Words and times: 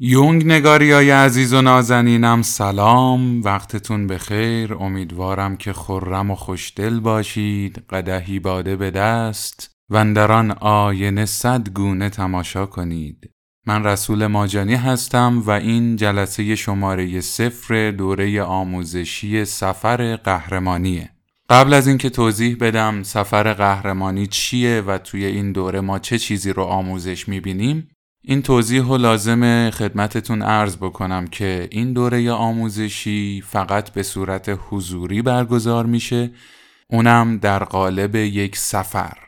یونگ 0.00 0.46
نگاری 0.46 0.92
های 0.92 1.10
عزیز 1.10 1.52
و 1.52 1.62
نازنینم 1.62 2.42
سلام. 2.42 3.42
وقتتون 3.42 4.06
بخیر. 4.06 4.74
امیدوارم 4.74 5.56
که 5.56 5.72
خرم 5.72 6.30
و 6.30 6.34
خوشدل 6.34 7.00
باشید. 7.00 7.84
قدهی 7.90 8.38
باده 8.38 8.76
به 8.76 8.90
دست. 8.90 9.70
وندران 9.90 10.50
آینه 10.50 11.26
صد 11.26 11.68
گونه 11.70 12.10
تماشا 12.10 12.66
کنید. 12.66 13.30
من 13.66 13.84
رسول 13.84 14.26
ماجانی 14.26 14.74
هستم 14.74 15.42
و 15.46 15.50
این 15.50 15.96
جلسه 15.96 16.56
شماره 16.56 17.20
صفر 17.20 17.90
دوره 17.90 18.42
آموزشی 18.42 19.44
سفر 19.44 20.16
قهرمانیه. 20.16 21.10
قبل 21.50 21.74
از 21.74 21.86
اینکه 21.86 22.10
توضیح 22.10 22.56
بدم 22.60 23.02
سفر 23.02 23.52
قهرمانی 23.52 24.26
چیه 24.26 24.80
و 24.80 24.98
توی 24.98 25.24
این 25.24 25.52
دوره 25.52 25.80
ما 25.80 25.98
چه 25.98 26.18
چیزی 26.18 26.52
رو 26.52 26.62
آموزش 26.62 27.28
می‌بینیم 27.28 27.88
این 28.22 28.42
توضیح 28.42 28.82
رو 28.82 28.96
لازم 28.96 29.70
خدمتتون 29.70 30.42
عرض 30.42 30.76
بکنم 30.76 31.26
که 31.26 31.68
این 31.70 31.92
دوره 31.92 32.32
آموزشی 32.32 33.42
فقط 33.46 33.90
به 33.90 34.02
صورت 34.02 34.58
حضوری 34.68 35.22
برگزار 35.22 35.86
میشه 35.86 36.30
اونم 36.90 37.38
در 37.38 37.64
قالب 37.64 38.16
یک 38.16 38.56
سفر. 38.56 39.18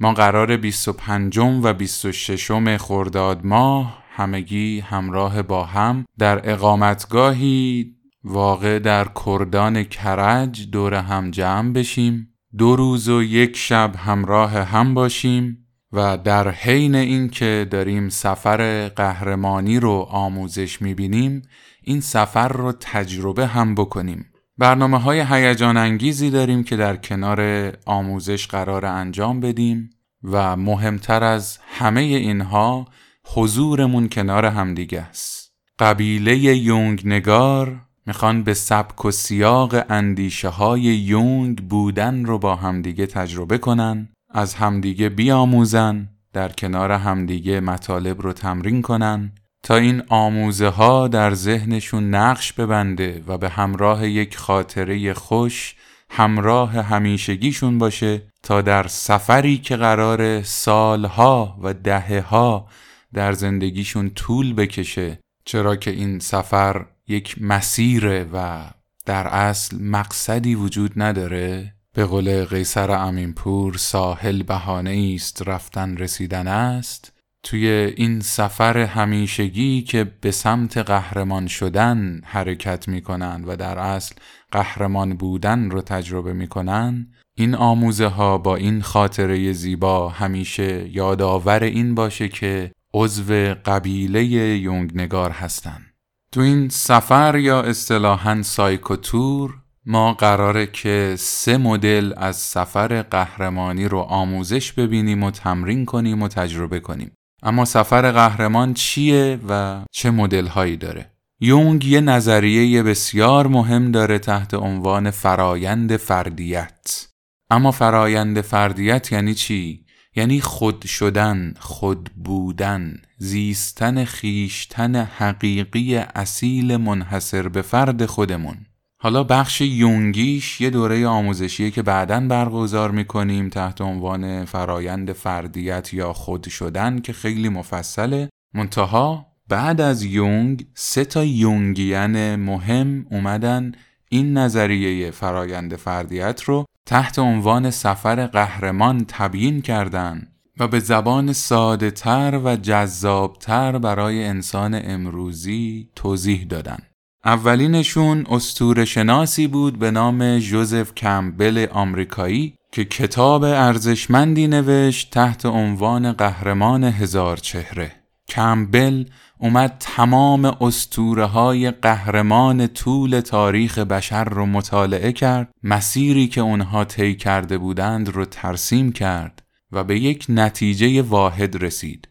ما 0.00 0.14
قرار 0.14 0.56
25 0.56 1.38
و 1.38 1.72
26 1.72 2.50
خرداد 2.78 3.44
ماه 3.44 4.02
همگی 4.10 4.80
همراه 4.80 5.42
با 5.42 5.64
هم 5.64 6.04
در 6.18 6.50
اقامتگاهی 6.52 7.94
واقع 8.24 8.78
در 8.78 9.08
کردان 9.26 9.84
کرج 9.84 10.70
دور 10.70 10.94
هم 10.94 11.30
جمع 11.30 11.72
بشیم. 11.72 12.28
دو 12.58 12.76
روز 12.76 13.08
و 13.08 13.22
یک 13.22 13.56
شب 13.56 13.96
همراه 13.96 14.50
هم 14.52 14.94
باشیم. 14.94 15.61
و 15.92 16.18
در 16.18 16.50
حین 16.50 16.94
اینکه 16.94 17.66
داریم 17.70 18.08
سفر 18.08 18.88
قهرمانی 18.88 19.80
رو 19.80 20.06
آموزش 20.10 20.82
می‌بینیم 20.82 21.42
این 21.82 22.00
سفر 22.00 22.48
رو 22.48 22.72
تجربه 22.80 23.46
هم 23.46 23.74
بکنیم. 23.74 24.26
برنامه 24.58 24.98
های 24.98 25.20
هیجان 25.20 25.76
انگیزی 25.76 26.30
داریم 26.30 26.64
که 26.64 26.76
در 26.76 26.96
کنار 26.96 27.72
آموزش 27.86 28.46
قرار 28.46 28.86
انجام 28.86 29.40
بدیم 29.40 29.90
و 30.24 30.56
مهمتر 30.56 31.24
از 31.24 31.58
همه 31.68 32.00
اینها 32.00 32.86
حضورمون 33.34 34.08
کنار 34.08 34.46
همدیگه 34.46 35.00
است. 35.00 35.52
قبیله 35.78 36.36
یونگ 36.36 37.02
نگار 37.04 37.80
می‌خوان 38.06 38.42
به 38.42 38.54
سبک 38.54 39.04
و 39.04 39.10
سیاق 39.10 39.84
اندیشه 39.88 40.48
های 40.48 40.80
یونگ 40.80 41.68
بودن 41.68 42.24
رو 42.24 42.38
با 42.38 42.56
همدیگه 42.56 43.06
تجربه 43.06 43.58
کنن 43.58 44.08
از 44.32 44.54
همدیگه 44.54 45.08
بیاموزن 45.08 46.08
در 46.32 46.48
کنار 46.48 46.92
همدیگه 46.92 47.60
مطالب 47.60 48.22
رو 48.22 48.32
تمرین 48.32 48.82
کنن 48.82 49.32
تا 49.62 49.76
این 49.76 50.02
آموزه 50.08 50.68
ها 50.68 51.08
در 51.08 51.34
ذهنشون 51.34 52.14
نقش 52.14 52.52
ببنده 52.52 53.22
و 53.26 53.38
به 53.38 53.48
همراه 53.48 54.08
یک 54.08 54.36
خاطره 54.36 55.14
خوش 55.14 55.74
همراه 56.10 56.72
همیشگیشون 56.72 57.78
باشه 57.78 58.22
تا 58.42 58.62
در 58.62 58.86
سفری 58.86 59.58
که 59.58 59.76
قرار 59.76 60.42
سالها 60.42 61.58
و 61.62 61.74
دهه 61.74 62.20
ها 62.20 62.68
در 63.14 63.32
زندگیشون 63.32 64.10
طول 64.10 64.54
بکشه. 64.54 65.18
چرا 65.44 65.76
که 65.76 65.90
این 65.90 66.18
سفر 66.18 66.86
یک 67.08 67.36
مسیره 67.40 68.26
و 68.32 68.64
در 69.06 69.26
اصل 69.26 69.76
مقصدی 69.82 70.54
وجود 70.54 70.92
نداره؟ 70.96 71.71
به 71.94 72.04
قول 72.04 72.44
قیصر 72.44 72.90
امینپور 72.90 73.76
ساحل 73.76 74.42
بهانه 74.42 75.12
است 75.14 75.48
رفتن 75.48 75.96
رسیدن 75.96 76.48
است. 76.48 77.12
توی 77.42 77.66
این 77.96 78.20
سفر 78.20 78.78
همیشگی 78.78 79.82
که 79.82 80.04
به 80.20 80.30
سمت 80.30 80.78
قهرمان 80.78 81.46
شدن 81.46 82.20
حرکت 82.24 82.88
می‌کنن 82.88 83.44
و 83.46 83.56
در 83.56 83.78
اصل 83.78 84.14
قهرمان 84.52 85.14
بودن 85.14 85.70
رو 85.70 85.82
تجربه 85.82 86.32
می‌کنن 86.32 87.06
این 87.34 87.54
آموزه 87.54 88.06
ها 88.06 88.38
با 88.38 88.56
این 88.56 88.82
خاطره 88.82 89.52
زیبا 89.52 90.08
همیشه 90.08 90.88
یادآور 90.88 91.62
این 91.62 91.94
باشه 91.94 92.28
که 92.28 92.72
عضو 92.94 93.54
قبیله 93.64 94.24
یونگنگار 94.24 95.30
هستن. 95.30 95.86
تو 96.32 96.40
این 96.40 96.68
سفر 96.68 97.36
یا 97.38 97.62
اصطلاحا 97.62 98.42
سایکوتور 98.42 99.61
ما 99.86 100.14
قراره 100.14 100.66
که 100.66 101.14
سه 101.18 101.56
مدل 101.56 102.12
از 102.16 102.36
سفر 102.36 103.02
قهرمانی 103.02 103.88
رو 103.88 103.98
آموزش 103.98 104.72
ببینیم 104.72 105.22
و 105.22 105.30
تمرین 105.30 105.84
کنیم 105.84 106.22
و 106.22 106.28
تجربه 106.28 106.80
کنیم. 106.80 107.12
اما 107.42 107.64
سفر 107.64 108.12
قهرمان 108.12 108.74
چیه 108.74 109.38
و 109.48 109.82
چه 109.92 110.10
مدل 110.10 110.46
هایی 110.46 110.76
داره؟ 110.76 111.12
یونگ 111.40 111.84
یه 111.84 112.00
نظریه 112.00 112.82
بسیار 112.82 113.46
مهم 113.46 113.90
داره 113.90 114.18
تحت 114.18 114.54
عنوان 114.54 115.10
فرایند 115.10 115.96
فردیت. 115.96 117.06
اما 117.50 117.70
فرایند 117.70 118.40
فردیت 118.40 119.12
یعنی 119.12 119.34
چی؟ 119.34 119.84
یعنی 120.16 120.40
خود 120.40 120.86
شدن، 120.86 121.54
خود 121.58 122.10
بودن، 122.24 123.02
زیستن 123.18 124.04
خویشتن 124.04 124.96
حقیقی 124.96 125.96
اصیل 125.96 126.76
منحصر 126.76 127.48
به 127.48 127.62
فرد 127.62 128.06
خودمون. 128.06 128.66
حالا 129.02 129.24
بخش 129.24 129.60
یونگیش 129.60 130.60
یه 130.60 130.70
دوره 130.70 131.06
آموزشیه 131.06 131.70
که 131.70 131.82
بعدا 131.82 132.20
برگزار 132.20 132.90
می‌کنیم 132.90 133.48
تحت 133.48 133.80
عنوان 133.80 134.44
فرایند 134.44 135.12
فردیت 135.12 135.94
یا 135.94 136.12
خود 136.12 136.48
شدن 136.48 137.00
که 137.00 137.12
خیلی 137.12 137.48
مفصله 137.48 138.28
منتها 138.54 139.26
بعد 139.48 139.80
از 139.80 140.02
یونگ 140.02 140.66
سه 140.74 141.04
تا 141.04 141.24
یونگیان 141.24 142.36
مهم 142.36 143.06
اومدن 143.10 143.72
این 144.08 144.38
نظریه 144.38 145.10
فرایند 145.10 145.76
فردیت 145.76 146.42
رو 146.42 146.64
تحت 146.86 147.18
عنوان 147.18 147.70
سفر 147.70 148.26
قهرمان 148.26 149.04
تبیین 149.08 149.62
کردن 149.62 150.28
و 150.58 150.68
به 150.68 150.80
زبان 150.80 151.32
ساده 151.32 151.90
تر 151.90 152.40
و 152.44 152.56
جذابتر 152.56 153.78
برای 153.78 154.24
انسان 154.24 154.80
امروزی 154.84 155.88
توضیح 155.96 156.44
دادن. 156.44 156.78
اولینشون 157.24 158.26
استور 158.30 158.84
شناسی 158.84 159.46
بود 159.46 159.78
به 159.78 159.90
نام 159.90 160.38
جوزف 160.38 160.94
کمبل 160.94 161.66
آمریکایی 161.70 162.54
که 162.72 162.84
کتاب 162.84 163.44
ارزشمندی 163.44 164.46
نوشت 164.46 165.10
تحت 165.10 165.46
عنوان 165.46 166.12
قهرمان 166.12 166.84
هزار 166.84 167.36
چهره. 167.36 167.92
کمبل 168.28 169.04
اومد 169.38 169.76
تمام 169.80 170.44
استوره 170.44 171.24
های 171.24 171.70
قهرمان 171.70 172.66
طول 172.66 173.20
تاریخ 173.20 173.78
بشر 173.78 174.24
رو 174.24 174.46
مطالعه 174.46 175.12
کرد 175.12 175.48
مسیری 175.62 176.28
که 176.28 176.40
اونها 176.40 176.84
طی 176.84 177.14
کرده 177.14 177.58
بودند 177.58 178.08
رو 178.08 178.24
ترسیم 178.24 178.92
کرد 178.92 179.42
و 179.72 179.84
به 179.84 179.98
یک 179.98 180.26
نتیجه 180.28 181.02
واحد 181.02 181.62
رسید 181.62 182.08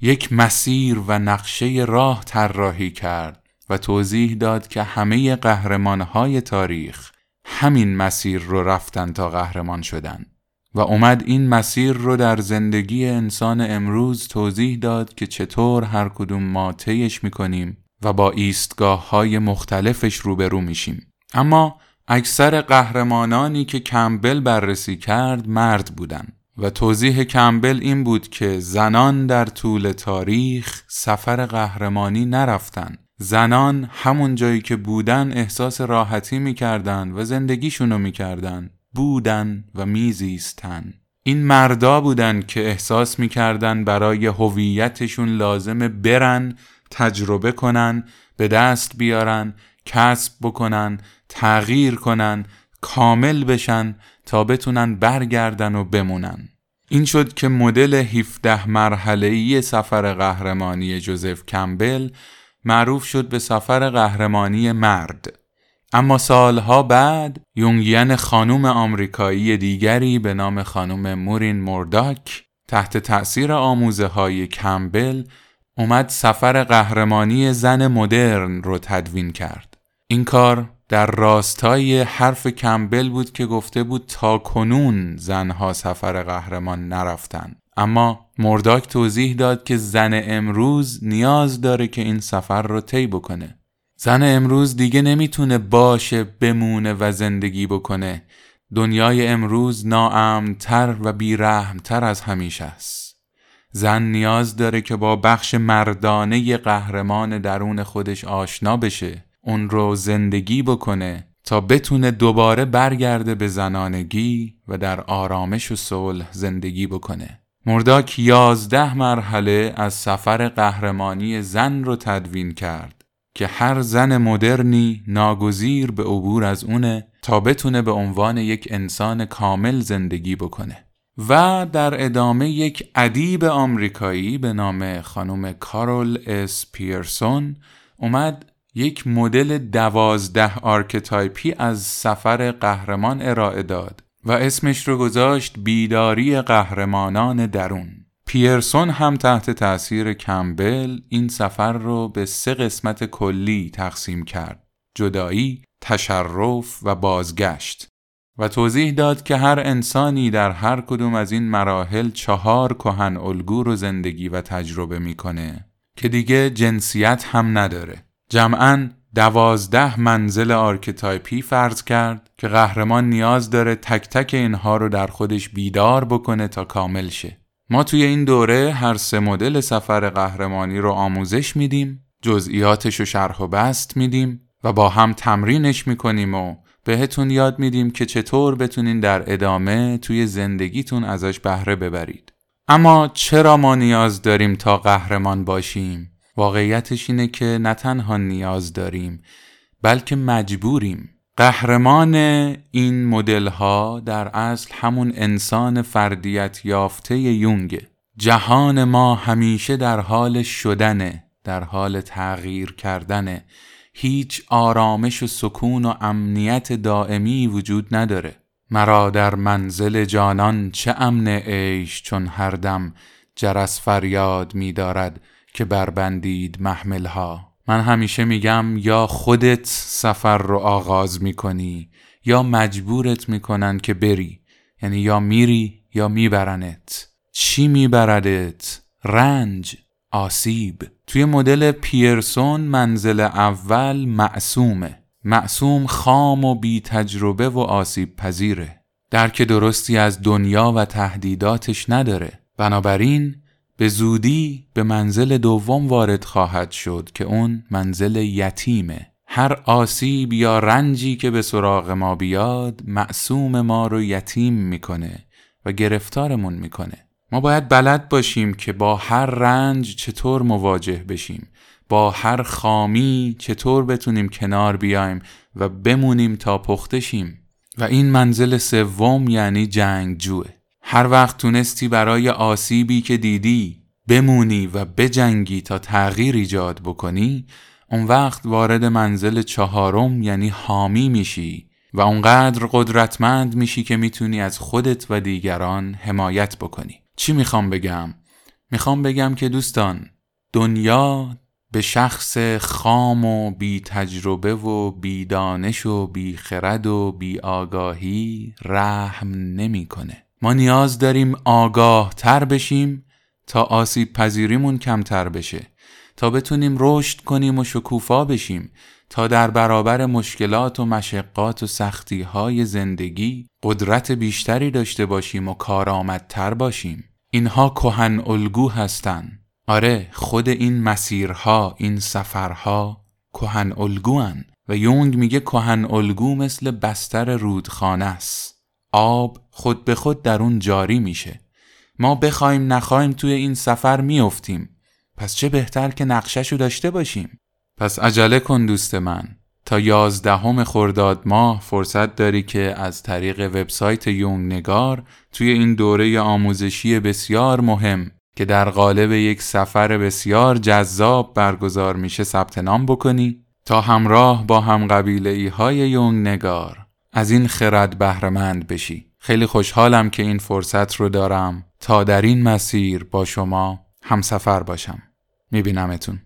یک 0.00 0.32
مسیر 0.32 0.98
و 0.98 1.18
نقشه 1.18 1.84
راه 1.88 2.24
طراحی 2.24 2.90
کرد 2.90 3.41
و 3.68 3.78
توضیح 3.78 4.34
داد 4.34 4.68
که 4.68 4.82
همه 4.82 5.36
قهرمانهای 5.36 6.40
تاریخ 6.40 7.10
همین 7.44 7.96
مسیر 7.96 8.42
رو 8.42 8.62
رفتن 8.62 9.12
تا 9.12 9.30
قهرمان 9.30 9.82
شدن 9.82 10.26
و 10.74 10.80
اومد 10.80 11.22
این 11.26 11.48
مسیر 11.48 11.92
رو 11.92 12.16
در 12.16 12.36
زندگی 12.36 13.06
انسان 13.06 13.60
امروز 13.60 14.28
توضیح 14.28 14.78
داد 14.78 15.14
که 15.14 15.26
چطور 15.26 15.84
هر 15.84 16.08
کدوم 16.08 16.42
ما 16.42 16.72
طیش 16.72 17.24
می‌کنیم 17.24 17.76
و 18.02 18.12
با 18.12 18.30
ایستگاه 18.30 19.10
های 19.10 19.38
مختلفش 19.38 20.16
روبرو 20.16 20.60
میشیم. 20.60 21.12
اما 21.34 21.76
اکثر 22.08 22.60
قهرمانانی 22.60 23.64
که 23.64 23.80
کمبل 23.80 24.40
بررسی 24.40 24.96
کرد 24.96 25.48
مرد 25.48 25.94
بودند 25.96 26.32
و 26.58 26.70
توضیح 26.70 27.24
کمبل 27.24 27.78
این 27.82 28.04
بود 28.04 28.28
که 28.28 28.60
زنان 28.60 29.26
در 29.26 29.44
طول 29.44 29.92
تاریخ 29.92 30.82
سفر 30.88 31.46
قهرمانی 31.46 32.24
نرفتن 32.24 32.96
زنان 33.22 33.88
همون 33.92 34.34
جایی 34.34 34.60
که 34.60 34.76
بودن 34.76 35.32
احساس 35.32 35.80
راحتی 35.80 36.38
می‌کردن 36.38 37.12
و 37.12 37.24
زندگیشونو 37.24 37.98
می‌کردن. 37.98 38.70
بودن 38.94 39.64
و 39.74 39.86
میزیستن. 39.86 40.94
این 41.22 41.44
مردا 41.44 42.00
بودن 42.00 42.42
که 42.42 42.60
احساس 42.66 43.18
می‌کردن 43.18 43.84
برای 43.84 44.26
هویتشون 44.26 45.28
لازمه 45.28 45.88
برن 45.88 46.56
تجربه 46.90 47.52
کنن 47.52 48.04
به 48.36 48.48
دست 48.48 48.96
بیارن 48.96 49.54
کسب 49.86 50.32
بکنن 50.42 50.98
تغییر 51.28 51.94
کنن 51.94 52.44
کامل 52.80 53.44
بشن 53.44 53.94
تا 54.26 54.44
بتونن 54.44 54.94
برگردن 54.94 55.74
و 55.74 55.84
بمونن. 55.84 56.48
این 56.88 57.04
شد 57.04 57.34
که 57.34 57.48
مدل 57.48 57.94
17 57.94 58.68
مرحله‌ای 58.68 59.62
سفر 59.62 60.14
قهرمانی 60.14 61.00
جوزف 61.00 61.46
کمبل 61.46 62.08
معروف 62.64 63.04
شد 63.04 63.28
به 63.28 63.38
سفر 63.38 63.90
قهرمانی 63.90 64.72
مرد. 64.72 65.38
اما 65.92 66.18
سالها 66.18 66.82
بعد 66.82 67.40
یونگیان 67.54 68.16
خانوم 68.16 68.64
آمریکایی 68.64 69.56
دیگری 69.56 70.18
به 70.18 70.34
نام 70.34 70.62
خانوم 70.62 71.14
مورین 71.14 71.60
مورداک 71.60 72.44
تحت 72.68 72.98
تأثیر 72.98 73.52
آموزه 73.52 74.06
های 74.06 74.46
کمبل 74.46 75.24
اومد 75.76 76.08
سفر 76.08 76.64
قهرمانی 76.64 77.52
زن 77.52 77.86
مدرن 77.86 78.62
رو 78.62 78.78
تدوین 78.78 79.32
کرد. 79.32 79.76
این 80.06 80.24
کار 80.24 80.70
در 80.88 81.06
راستای 81.06 82.00
حرف 82.00 82.46
کمبل 82.46 83.10
بود 83.10 83.32
که 83.32 83.46
گفته 83.46 83.82
بود 83.82 84.04
تا 84.08 84.38
کنون 84.38 85.16
زنها 85.16 85.72
سفر 85.72 86.22
قهرمان 86.22 86.88
نرفتن. 86.88 87.56
اما 87.76 88.26
مرداک 88.42 88.88
توضیح 88.88 89.34
داد 89.34 89.64
که 89.64 89.76
زن 89.76 90.20
امروز 90.24 90.98
نیاز 91.02 91.60
داره 91.60 91.88
که 91.88 92.02
این 92.02 92.20
سفر 92.20 92.62
رو 92.62 92.80
طی 92.80 93.06
بکنه. 93.06 93.58
زن 93.96 94.22
امروز 94.22 94.76
دیگه 94.76 95.02
نمی‌تونه 95.02 95.58
باشه 95.58 96.24
بمونه 96.24 96.94
و 97.00 97.12
زندگی 97.12 97.66
بکنه. 97.66 98.22
دنیای 98.74 99.26
امروز 99.26 99.86
ناامتر 99.86 100.96
و 101.00 101.12
بیرحمتر 101.12 102.04
از 102.04 102.20
همیشه 102.20 102.64
است. 102.64 103.16
زن 103.72 104.02
نیاز 104.02 104.56
داره 104.56 104.80
که 104.80 104.96
با 104.96 105.16
بخش 105.16 105.54
مردانه 105.54 106.56
قهرمان 106.56 107.38
درون 107.38 107.82
خودش 107.82 108.24
آشنا 108.24 108.76
بشه 108.76 109.24
اون 109.40 109.70
رو 109.70 109.96
زندگی 109.96 110.62
بکنه 110.62 111.26
تا 111.44 111.60
بتونه 111.60 112.10
دوباره 112.10 112.64
برگرده 112.64 113.34
به 113.34 113.48
زنانگی 113.48 114.54
و 114.68 114.78
در 114.78 115.00
آرامش 115.00 115.72
و 115.72 115.76
صلح 115.76 116.28
زندگی 116.32 116.86
بکنه. 116.86 117.41
مرداک 117.66 118.18
یازده 118.18 118.94
مرحله 118.94 119.72
از 119.76 119.94
سفر 119.94 120.48
قهرمانی 120.48 121.42
زن 121.42 121.84
رو 121.84 121.96
تدوین 121.96 122.54
کرد 122.54 123.04
که 123.34 123.46
هر 123.46 123.80
زن 123.80 124.16
مدرنی 124.16 125.02
ناگزیر 125.06 125.90
به 125.90 126.02
عبور 126.02 126.44
از 126.44 126.64
اونه 126.64 127.06
تا 127.22 127.40
بتونه 127.40 127.82
به 127.82 127.90
عنوان 127.90 128.38
یک 128.38 128.68
انسان 128.70 129.24
کامل 129.24 129.80
زندگی 129.80 130.36
بکنه. 130.36 130.84
و 131.28 131.66
در 131.72 132.04
ادامه 132.04 132.50
یک 132.50 132.90
ادیب 132.94 133.44
آمریکایی 133.44 134.38
به 134.38 134.52
نام 134.52 135.00
خانم 135.00 135.52
کارول 135.52 136.18
اس 136.26 136.66
پیرسون 136.72 137.56
اومد 137.96 138.52
یک 138.74 139.06
مدل 139.06 139.58
دوازده 139.58 140.58
archetype 140.58 141.44
ی 141.44 141.54
از 141.58 141.82
سفر 141.82 142.50
قهرمان 142.50 143.22
ارائه 143.22 143.62
داد. 143.62 144.02
و 144.24 144.32
اسمش 144.32 144.88
رو 144.88 144.98
گذاشت 144.98 145.58
بیداری 145.58 146.40
قهرمانان 146.40 147.46
درون. 147.46 148.06
پیرسون 148.26 148.90
هم 148.90 149.16
تحت 149.16 149.50
تأثیر 149.50 150.12
کمبل 150.12 151.00
این 151.08 151.28
سفر 151.28 151.72
رو 151.72 152.08
به 152.08 152.26
سه 152.26 152.54
قسمت 152.54 153.04
کلی 153.04 153.70
تقسیم 153.70 154.24
کرد. 154.24 154.66
جدایی، 154.94 155.64
تشرف 155.80 156.80
و 156.82 156.94
بازگشت. 156.94 157.88
و 158.38 158.48
توضیح 158.48 158.92
داد 158.92 159.22
که 159.22 159.36
هر 159.36 159.60
انسانی 159.60 160.30
در 160.30 160.50
هر 160.50 160.80
کدوم 160.80 161.14
از 161.14 161.32
این 161.32 161.48
مراحل 161.48 162.10
چهار 162.10 162.74
کهن 162.74 163.16
الگو 163.16 163.62
رو 163.62 163.76
زندگی 163.76 164.28
و 164.28 164.40
تجربه 164.40 164.98
می‌کنه 164.98 165.66
که 165.96 166.08
دیگه 166.08 166.50
جنسیت 166.50 167.24
هم 167.26 167.58
نداره. 167.58 168.04
جمعا 168.28 168.90
دوازده 169.14 170.00
منزل 170.00 170.52
archetype 170.52 171.33
ی 171.33 171.42
فرض 171.42 171.82
کرد 171.82 172.30
که 172.38 172.48
قهرمان 172.48 173.10
نیاز 173.10 173.50
داره 173.50 173.74
تک 173.74 174.08
تک 174.08 174.34
اینها 174.34 174.76
رو 174.76 174.88
در 174.88 175.06
خودش 175.06 175.48
بیدار 175.48 176.04
بکنه 176.04 176.48
تا 176.48 176.64
کامل 176.64 177.08
شه. 177.08 177.38
ما 177.70 177.84
توی 177.84 178.04
این 178.04 178.24
دوره 178.24 178.72
هر 178.72 178.94
سه 178.94 179.18
مدل 179.18 179.60
سفر 179.60 180.10
قهرمانی 180.10 180.78
رو 180.78 180.90
آموزش 180.90 181.56
میدیم، 181.56 182.06
جزئیاتش 182.22 183.00
رو 183.00 183.06
شرح 183.06 183.42
و 183.42 183.46
بسط 183.46 183.96
میدیم 183.96 184.40
و 184.64 184.72
با 184.72 184.88
هم 184.88 185.12
تمرینش 185.12 185.86
می‌کنیم 185.86 186.34
و 186.34 186.56
بهتون 186.84 187.30
یاد 187.30 187.58
میدیم 187.58 187.90
که 187.90 188.06
چطور 188.06 188.54
بتونین 188.54 189.00
در 189.00 189.32
ادامه 189.32 189.98
توی 189.98 190.26
زندگیتون 190.26 191.04
ازش 191.04 191.40
بهره 191.40 191.76
ببرید. 191.76 192.32
اما 192.68 193.10
چرا 193.14 193.56
ما 193.56 193.74
نیاز 193.74 194.22
داریم 194.22 194.54
تا 194.54 194.76
قهرمان 194.76 195.44
باشیم؟ 195.44 196.11
واقعیتش 196.36 197.10
اینه 197.10 197.26
که 197.26 197.44
نه 197.44 197.74
تنها 197.74 198.16
نیاز 198.16 198.72
داریم 198.72 199.22
بلکه 199.82 200.16
مجبوریم. 200.16 201.08
قهرمان 201.36 202.14
این 202.70 203.06
مدل 203.06 203.48
ها 203.48 204.02
در 204.06 204.28
اصل 204.28 204.70
همون 204.74 205.12
انسان 205.16 205.82
فردیت 205.82 206.64
یافته 206.64 207.18
یونگه 207.18 207.88
جهان 208.16 208.84
ما 208.84 209.14
همیشه 209.14 209.76
در 209.76 210.00
حال 210.00 210.42
شدنه 210.42 211.24
در 211.44 211.64
حال 211.64 212.00
تغییر 212.00 212.72
کردنه. 212.72 213.44
هیچ 213.94 214.42
آرامش 214.48 215.22
و 215.22 215.26
سکون 215.26 215.84
و 215.84 215.94
امنیت 216.00 216.72
دائمی 216.72 217.46
وجود 217.46 217.94
نداره. 217.94 218.36
مرا 218.70 219.10
در 219.10 219.34
منزل 219.34 220.04
جانان 220.04 220.70
چه 220.70 220.94
امن 220.98 221.28
عیش 221.28 222.02
چون 222.02 222.26
هر 222.26 222.50
دم 222.50 222.94
جرس 223.36 223.80
فریاد 223.80 224.54
می 224.54 224.72
دارد 224.72 225.20
که 225.52 225.64
بربندید 225.64 226.56
محملها. 226.60 227.52
من 227.68 227.80
همیشه 227.80 228.24
میگم 228.24 228.76
یا 228.76 229.06
خودت 229.06 229.66
سفر 229.66 230.38
رو 230.38 230.58
آغاز 230.58 231.22
می‌کنی 231.22 231.90
یا 232.24 232.42
مجبورت 232.42 233.28
می‌کنن 233.28 233.78
که 233.78 233.94
بری. 233.94 234.40
یعنی 234.82 234.98
یا 234.98 235.20
میری 235.20 235.82
یا 235.94 236.08
میبرنت. 236.08 237.08
چی 237.32 237.68
میبردت؟ 237.68 238.80
رنج 239.04 239.76
آسیب. 240.10 240.82
توی 241.06 241.24
مدل 241.24 241.72
پیرسون 241.72 242.60
منزل 242.60 243.20
اول 243.20 243.96
معصومه. 243.96 244.98
معصوم 245.24 245.86
خام 245.86 246.44
و 246.44 246.54
بی 246.54 246.80
تجربه 246.80 247.48
و 247.48 247.58
آسیب 247.58 248.16
پذیره 248.16 248.82
درک 249.10 249.42
درستی 249.42 249.98
از 249.98 250.22
دنیا 250.22 250.72
و 250.72 250.84
تهدیداتش 250.84 251.90
نداره. 251.90 252.40
بنابراین 252.56 253.41
به 253.82 253.88
زودی 253.88 254.66
به 254.74 254.82
منزل 254.82 255.38
دوم 255.38 255.88
وارد 255.88 256.24
خواهد 256.24 256.70
شد 256.70 257.08
که 257.14 257.24
اون 257.24 257.64
منزل 257.70 258.16
یتیمه. 258.16 259.06
هر 259.26 259.52
آسیب 259.64 260.32
یا 260.32 260.58
رنجی 260.58 261.16
که 261.16 261.30
به 261.30 261.42
سراغ 261.42 261.90
ما 261.90 262.14
بیاد 262.14 262.82
معصوم 262.86 263.60
ما 263.60 263.86
رو 263.86 264.02
یتیم 264.02 264.54
می‌کنه 264.54 265.24
و 265.64 265.72
گرفتارمون 265.72 266.54
می‌کنه. 266.54 267.06
ما 267.32 267.40
باید 267.40 267.68
بلد 267.68 268.08
باشیم 268.08 268.54
که 268.54 268.72
با 268.72 268.96
هر 268.96 269.26
رنج 269.26 269.96
چطور 269.96 270.42
مواجه 270.42 271.04
بشیم. 271.08 271.48
با 271.88 272.10
هر 272.10 272.42
خامی 272.42 273.36
چطور 273.38 273.84
بتونیم 273.84 274.28
کنار 274.28 274.76
بیایم 274.76 275.22
و 275.56 275.68
بمونیم 275.68 276.36
تا 276.36 276.58
پختشیم 276.58 277.38
و 277.78 277.84
این 277.84 278.10
منزل 278.10 278.56
سوم 278.56 279.28
یعنی 279.28 279.66
جنگجوه. 279.66 280.61
هر 280.94 281.08
وقت 281.08 281.36
تونستی 281.36 281.88
برای 281.88 282.28
آسیبی 282.28 283.00
که 283.00 283.16
دیدی 283.16 283.82
بمونی 284.08 284.66
و 284.66 284.84
بجنگی 284.84 285.60
تا 285.60 285.78
تغییر 285.78 286.34
ایجاد 286.34 286.80
بکنی 286.84 287.46
اون 287.90 288.04
وقت 288.04 288.46
وارد 288.46 288.84
منزل 288.84 289.42
چهارم 289.42 290.22
یعنی 290.22 290.48
حامی 290.48 291.08
میشی 291.08 291.68
و 291.94 292.00
اونقدر 292.00 292.68
قدرتمند 292.72 293.56
میشی 293.56 293.82
که 293.82 293.96
می‌تونی 293.96 294.40
از 294.40 294.58
خودت 294.58 295.06
و 295.10 295.20
دیگران 295.20 295.94
حمایت 295.94 296.56
بکنی 296.58 297.00
چی 297.16 297.32
می‌خوام 297.32 297.70
بگم؟ 297.70 298.14
می‌خوام 298.70 299.02
بگم 299.02 299.34
که 299.34 299.48
دوستان 299.48 300.10
دنیا 300.52 301.36
به 301.70 301.80
شخص 301.80 302.38
خام 302.60 303.24
و 303.24 303.50
بی 303.50 303.80
تجربه 303.80 304.54
و 304.54 304.90
بی 304.90 305.24
دانش 305.24 305.86
و 305.86 306.06
بی 306.06 306.36
خرد 306.36 306.86
و 306.86 307.12
بی 307.12 307.38
آگاهی 307.38 308.54
رحم 308.64 309.34
نمی‌کنه. 309.34 310.22
ما 310.42 310.52
نیاز 310.52 310.98
داریم 310.98 311.34
آگاه 311.44 312.12
تر 312.16 312.44
بشیم 312.44 313.04
تا 313.46 313.62
آسیب 313.62 314.12
پذیریمون 314.12 314.78
کمتر 314.78 315.28
بشه 315.28 315.66
تا 316.16 316.30
بتونیم 316.30 316.76
رشد 316.78 317.20
کنیم 317.20 317.58
و 317.58 317.64
شکوفا 317.64 318.24
بشیم 318.24 318.72
تا 319.10 319.28
در 319.28 319.50
برابر 319.50 320.06
مشکلات 320.06 320.80
و 320.80 320.86
مشقات 320.86 321.62
و 321.62 321.66
سختی 321.66 322.22
های 322.22 322.64
زندگی 322.64 323.46
قدرت 323.62 324.12
بیشتری 324.12 324.70
داشته 324.70 325.06
باشیم 325.06 325.48
و 325.48 325.54
کارآمدتر 325.54 326.54
باشیم. 326.54 327.04
اینها 327.30 327.68
کهن 327.68 328.22
الگو 328.26 328.68
هستن. 328.68 329.38
آره 329.66 330.08
خود 330.12 330.48
این 330.48 330.82
مسیرها 330.82 331.74
این 331.78 332.00
سفرها 332.00 333.04
کهن 333.34 333.72
الگوان 333.76 334.44
و 334.68 334.76
یونگ 334.76 335.16
میگه 335.16 335.40
کهن 335.40 335.84
الگو 335.90 336.34
مثل 336.34 336.70
بستر 336.70 337.36
رودخانه 337.36 338.04
است. 338.04 338.51
آب 338.92 339.38
خود 339.50 339.84
به 339.84 339.94
خود 339.94 340.22
در 340.22 340.42
اون 340.42 340.58
جاری 340.58 340.98
میشه. 340.98 341.40
ما 341.98 342.14
بخوایم 342.14 342.72
نخوایم 342.72 343.12
توی 343.12 343.32
این 343.32 343.54
سفر 343.54 344.00
میافتیم. 344.00 344.76
پس 345.16 345.34
چه 345.34 345.48
بهتر 345.48 345.88
که 345.88 346.04
نقششو 346.04 346.56
داشته 346.56 346.90
باشیم؟ 346.90 347.40
پس 347.78 347.98
عجله 347.98 348.40
کن 348.40 348.66
دوست 348.66 348.94
من. 348.94 349.28
تا 349.64 349.78
یازدهم 349.78 350.64
خرداد 350.64 351.22
ماه 351.24 351.60
فرصت 351.60 352.16
داری 352.16 352.42
که 352.42 352.74
از 352.76 353.02
طریق 353.02 353.40
وبسایت 353.40 354.06
یونگ 354.06 354.52
نگار 354.52 355.02
توی 355.32 355.50
این 355.50 355.74
دوره 355.74 356.20
آموزشی 356.20 357.00
بسیار 357.00 357.60
مهم 357.60 358.10
که 358.36 358.44
در 358.44 358.70
قالب 358.70 359.12
یک 359.12 359.42
سفر 359.42 359.98
بسیار 359.98 360.58
جذاب 360.58 361.34
برگزار 361.34 361.96
میشه 361.96 362.24
ثبت 362.24 362.58
نام 362.58 362.86
بکنی. 362.86 363.44
تا 363.64 363.80
همراه 363.80 364.46
با 364.46 364.60
هم 364.60 364.86
قبیله 364.86 365.50
های 365.50 365.76
یونگ 365.76 366.28
نگار. 366.28 366.81
از 367.12 367.30
این 367.30 367.48
خرد 367.48 367.98
بهرهمند 367.98 368.66
بشی. 368.66 369.06
خیلی 369.18 369.46
خوشحالم 369.46 370.10
که 370.10 370.22
این 370.22 370.38
فرصت 370.38 370.94
رو 370.94 371.08
دارم. 371.08 371.64
تا 371.80 372.04
در 372.04 372.22
این 372.22 372.42
مسیر 372.42 373.04
با 373.04 373.24
شما 373.24 373.86
همسفر 374.02 374.62
باشم. 374.62 375.02
میبینمتون. 375.50 376.20